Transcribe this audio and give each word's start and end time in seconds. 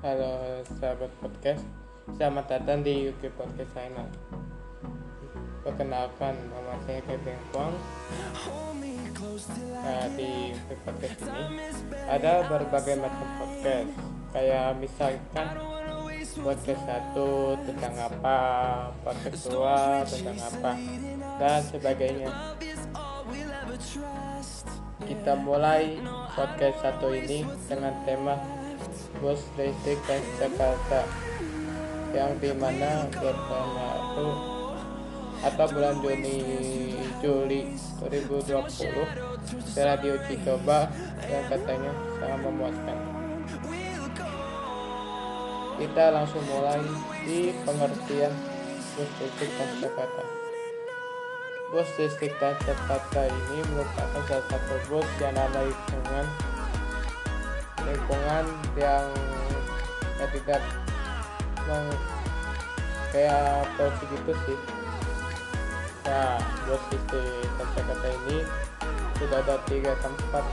Halo 0.00 0.64
sahabat 0.80 1.12
podcast, 1.20 1.60
selamat 2.16 2.48
datang 2.48 2.80
di 2.80 3.12
UK 3.12 3.36
Podcast 3.36 3.68
Channel. 3.76 4.08
Perkenalkan, 5.60 6.40
nama 6.48 6.72
saya 6.88 7.04
Kevin 7.04 7.36
Kwang. 7.52 7.76
Nah, 9.76 10.08
di 10.16 10.56
UK 10.56 10.70
Podcast 10.88 11.20
ini 11.20 11.44
ada 12.08 12.48
berbagai 12.48 12.96
macam 12.96 13.28
podcast, 13.44 13.92
kayak 14.32 14.80
misalkan 14.80 15.48
podcast 16.48 16.82
satu 16.88 17.60
tentang 17.68 17.94
apa, 18.00 18.38
podcast 19.04 19.52
dua 19.52 20.00
tentang 20.08 20.38
apa, 20.40 20.72
dan 21.36 21.60
sebagainya. 21.68 22.56
Kita 25.04 25.36
mulai 25.36 26.00
podcast 26.32 26.88
satu 26.88 27.12
ini 27.12 27.44
dengan 27.68 27.92
tema 28.08 28.59
bus 29.20 29.44
listrik 29.60 30.00
dan 30.08 30.24
Jakarta 30.40 31.04
yang 32.16 32.32
di 32.40 32.50
mana 32.56 33.04
bersama 33.12 33.86
itu 34.00 34.28
atau 35.40 35.66
bulan 35.72 35.96
Juni 36.00 36.36
Juli 37.20 37.60
2020 38.00 38.64
radio 39.76 40.12
uji 40.16 40.34
coba 40.40 40.88
yang 41.28 41.44
katanya 41.52 41.92
sangat 42.16 42.40
memuaskan. 42.44 42.98
Kita 45.80 46.04
langsung 46.12 46.44
mulai 46.44 46.80
di 47.24 47.56
pengertian 47.64 48.32
bus 48.96 49.10
listrik 49.20 49.52
dan 49.56 49.68
Jakarta. 49.80 50.22
Bus 51.72 51.88
listrik 52.00 52.32
dan 52.40 52.56
Jakarta 52.64 53.20
ini 53.28 53.58
merupakan 53.68 54.22
salah 54.28 54.44
satu 54.48 54.76
bus 54.88 55.08
yang 55.20 55.36
ada 55.36 55.60
lingkungan 55.64 56.26
lingkungan 57.90 58.44
yang 58.78 59.06
ya 60.16 60.26
tidak 60.30 60.62
meng, 61.66 61.88
kayak 63.10 63.66
polusi 63.74 64.04
gitu 64.14 64.32
sih. 64.46 64.58
Nah 66.06 66.38
bus 66.64 66.82
listrik 66.94 67.48
dan 67.58 67.68
Jakarta 67.74 68.08
ini 68.24 68.38
sudah 69.18 69.38
ada 69.42 69.56
tiga 69.66 69.92
tempat. 69.98 70.44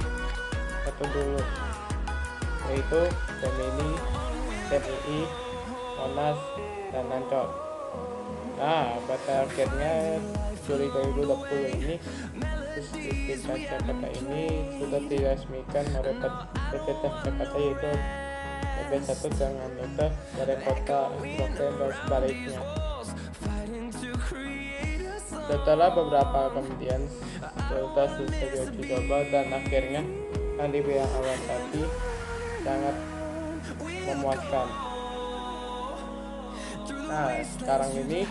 Satu 0.88 1.04
dulu 1.14 1.42
yaitu 2.68 3.02
Gemini, 3.40 3.92
TNI, 4.68 5.20
Monas, 5.96 6.40
dan 6.92 7.08
Ancol 7.12 7.48
Nah, 8.58 8.98
pada 9.06 9.46
akhirnya 9.46 10.18
Juli 10.66 10.90
2020 10.90 11.78
ini 11.78 11.96
listrik 12.78 13.42
Jakarta 13.42 14.08
ini 14.22 14.70
sudah 14.78 15.02
diresmikan 15.10 15.86
oleh 15.98 16.14
PT 16.70 16.86
Jakarta 17.02 17.46
yaitu 17.58 17.92
BP1 18.88 19.22
dengan 19.34 19.70
rute 19.82 20.08
dari 20.38 20.56
kota 20.62 21.00
Ibuprofen 21.18 21.72
dan 21.76 21.92
sebaliknya. 22.06 22.62
Setelah 25.48 25.90
beberapa 25.92 26.40
kemudian 26.54 27.02
sudah 27.66 28.08
selesai 28.14 28.48
diuji 28.78 28.94
dan 29.34 29.48
akhirnya 29.50 30.02
yang 30.58 30.70
dibilang 30.70 31.12
awal 31.18 31.38
tadi 31.50 31.84
sangat 32.62 32.96
memuaskan. 34.06 34.68
Nah, 37.08 37.30
sekarang 37.58 37.92
ini 38.06 38.22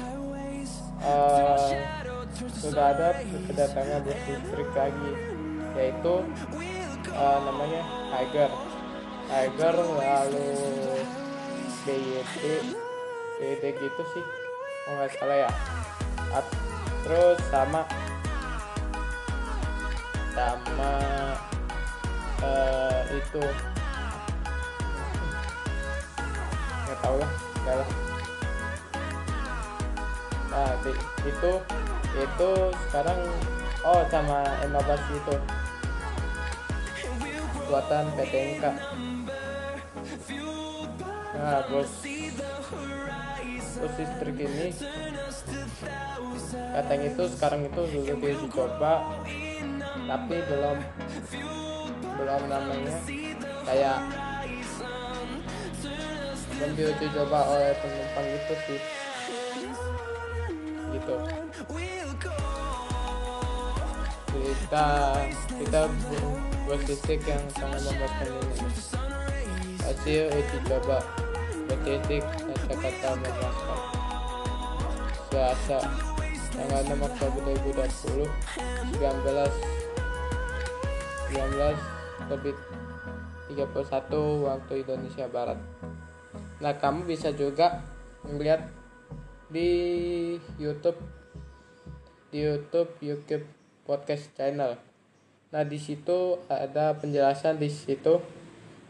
uh, 1.00 2.05
sudah 2.36 2.92
ada 2.92 3.08
kedatangan 3.48 4.04
listrik 4.04 4.70
lagi 4.76 5.12
yaitu 5.76 6.14
uh, 7.16 7.38
namanya 7.48 7.82
Tiger. 8.12 8.50
Tiger 9.26 9.76
lalu 9.76 10.52
BYD 11.88 12.44
BYD 13.40 13.64
gitu 13.80 14.02
sih 14.12 14.24
kalau 14.84 14.96
nggak 15.00 15.10
salah 15.16 15.36
ya. 15.48 15.50
At 16.36 16.46
terus 17.04 17.38
sama 17.48 17.82
sama 20.36 20.92
uh, 22.44 23.00
itu. 23.16 23.44
Nggak 26.84 26.98
tahu 27.00 27.16
lah 27.16 27.32
nggak 27.64 27.76
lah. 27.80 27.88
Nah 30.52 30.72
itu 31.24 31.52
itu 32.16 32.50
sekarang 32.88 33.20
oh 33.84 34.00
sama 34.08 34.40
M15 34.64 35.00
itu. 35.12 35.36
Buatan 37.66 38.04
PTNK 38.14 38.64
nah 41.36 41.60
bos. 41.68 41.92
Bos 43.76 43.94
listrik 44.00 44.36
ini. 44.40 44.68
Katanya 46.72 47.06
itu 47.12 47.24
sekarang 47.36 47.60
itu 47.68 47.80
sudah 47.92 48.16
diuji 48.16 48.46
coba 48.48 48.92
tapi 50.06 50.36
belum 50.48 50.78
belum 52.16 52.42
namanya. 52.48 52.94
Kayak 53.66 53.98
belum 56.56 56.70
diuji 56.72 57.06
coba 57.12 57.38
oleh 57.52 57.72
penumpang 57.84 58.26
itu 58.32 58.54
sih 58.64 58.80
gitu. 60.96 61.16
Kita 64.36 64.86
kita 65.60 65.80
buat 66.64 66.80
titik 66.88 67.20
yang 67.28 67.44
sangat 67.52 67.80
membuatkan 67.84 68.28
ini. 68.32 68.68
Hasil 69.84 70.24
uji 70.32 70.58
coba 70.66 70.98
buat 71.66 71.80
titik 71.84 72.24
kata-kata 72.66 73.08
memuaskan 73.22 73.80
Selasa 75.30 75.78
tanggal 76.56 76.80
6 76.88 77.06
Oktober 77.06 77.40
2020 77.60 78.24
19 78.96 79.76
19 81.36 82.32
lebih 82.32 82.54
31 83.52 84.48
waktu 84.48 84.72
Indonesia 84.82 85.26
Barat. 85.30 85.58
Nah 86.58 86.72
kamu 86.74 87.06
bisa 87.06 87.30
juga 87.30 87.84
melihat 88.26 88.66
di 89.56 89.72
YouTube 90.60 91.00
di 92.28 92.44
YouTube 92.44 92.92
YouTube 93.00 93.44
podcast 93.88 94.28
channel. 94.36 94.76
Nah 95.48 95.64
di 95.64 95.80
situ 95.80 96.36
ada 96.52 96.92
penjelasan 97.00 97.56
di 97.56 97.72
situ 97.72 98.20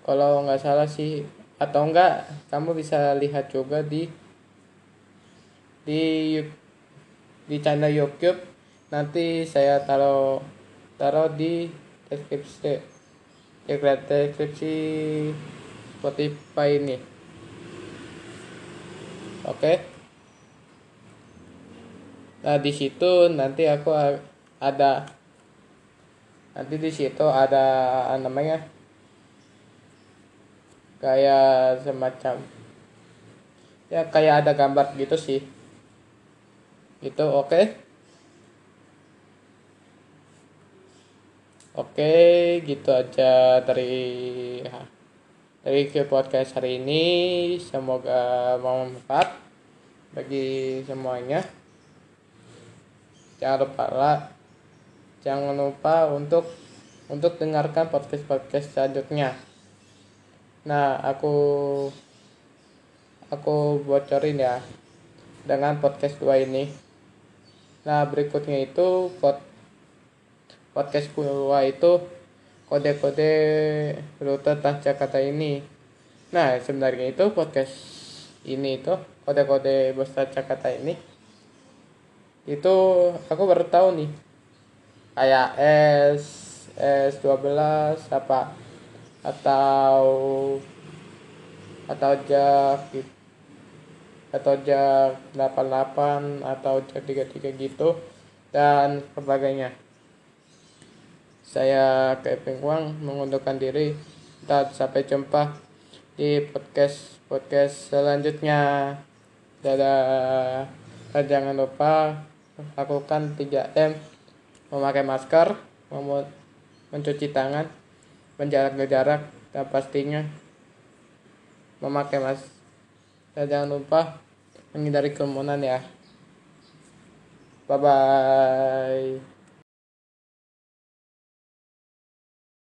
kalau 0.03 0.43
nggak 0.43 0.59
salah 0.59 0.91
sih 0.91 1.23
atau 1.63 1.87
enggak 1.87 2.27
kamu 2.51 2.75
bisa 2.75 3.15
lihat 3.15 3.47
juga 3.47 3.87
di 3.87 4.11
di 5.87 6.03
di 7.47 7.57
channel 7.63 7.95
YouTube 7.95 8.43
nanti 8.91 9.47
saya 9.47 9.79
taruh 9.87 10.43
taruh 10.99 11.31
di 11.31 11.71
deskripsi 12.11 12.83
deskripsi 13.71 14.75
Spotify 15.99 16.69
ini 16.75 16.97
oke 19.47 19.59
okay? 19.63 19.96
Nah, 22.47 22.63
di 22.63 22.71
situ 22.71 23.27
nanti 23.35 23.67
aku 23.67 23.91
ada 24.63 25.03
nanti 26.55 26.79
di 26.79 26.95
situ 26.95 27.27
ada 27.27 27.67
namanya 28.23 28.63
kayak 31.03 31.83
semacam 31.83 32.39
ya 33.91 34.07
kayak 34.15 34.47
ada 34.47 34.53
gambar 34.55 34.95
gitu 34.95 35.19
sih. 35.19 35.43
Itu 37.03 37.27
oke. 37.27 37.51
Okay? 37.51 37.65
Oke, 41.77 41.99
okay, 41.99 42.63
gitu 42.63 42.95
aja 42.95 43.59
dari 43.67 44.63
dari 45.67 45.83
ke 45.91 46.07
podcast 46.07 46.55
hari 46.55 46.79
ini. 46.79 47.05
Semoga 47.59 48.55
bermanfaat 48.63 49.35
bagi 50.15 50.81
semuanya 50.87 51.66
jangan 53.41 53.69
lupa 53.69 53.85
lah. 53.93 54.19
Jangan 55.27 55.59
lupa 55.59 56.07
untuk 56.15 56.47
untuk 57.11 57.39
dengarkan 57.39 57.91
podcast 57.91 58.25
podcast 58.27 58.67
selanjutnya. 58.75 59.35
Nah 60.67 60.99
aku 61.03 61.35
aku 63.31 63.83
bocorin 63.83 64.39
ya 64.39 64.63
dengan 65.43 65.79
podcast 65.83 66.19
dua 66.23 66.39
ini. 66.43 66.71
Nah 67.87 68.07
berikutnya 68.07 68.63
itu 68.67 69.11
pod 69.19 69.39
podcast 70.75 71.11
kedua 71.15 71.67
itu 71.67 72.03
kode-kode 72.67 73.33
rute 74.19 74.53
Transjakarta 74.59 75.23
ini. 75.23 75.63
Nah 76.35 76.59
sebenarnya 76.59 77.15
itu 77.15 77.31
podcast 77.31 77.75
ini 78.47 78.83
itu 78.83 78.95
kode-kode 79.27 79.95
bus 79.95 80.11
Transjakarta 80.15 80.71
ini 80.71 81.16
itu 82.47 82.77
aku 83.27 83.43
baru 83.43 83.67
tahu 83.67 83.99
nih. 83.99 84.11
Kayak 85.19 85.49
S 86.17 86.47
S12 86.77 87.57
apa 88.13 88.53
atau 89.25 90.05
atau 91.89 92.13
jak 92.29 92.93
atau 94.31 94.55
jak 94.61 95.17
88 95.33 96.45
atau 96.45 96.75
jak 96.85 97.03
33 97.03 97.57
gitu 97.57 97.97
dan 98.53 99.01
sebagainya. 99.17 99.73
Saya 101.47 102.13
Kevin 102.21 102.61
Wang 102.61 102.85
mengundurkan 103.01 103.57
diri 103.57 103.97
dan 104.45 104.69
sampai 104.71 105.09
jumpa 105.09 105.57
di 106.21 106.45
podcast 106.45 107.17
podcast 107.27 107.91
selanjutnya. 107.91 108.93
Dadah. 109.65 110.69
Jangan 111.17 111.57
lupa 111.57 112.13
lakukan 112.57 113.37
3M 113.37 113.93
memakai 114.73 115.05
masker 115.05 115.57
mencuci 116.91 117.31
tangan 117.31 117.69
menjaga 118.37 118.85
jarak 118.89 119.23
dan 119.53 119.65
pastinya 119.69 120.21
memakai 121.81 122.21
mas 122.21 122.41
dan 123.37 123.49
jangan 123.49 123.69
lupa 123.77 124.21
menghindari 124.73 125.13
kerumunan 125.13 125.61
ya. 125.61 125.85
Bye 127.69 127.79
bye 127.83 129.36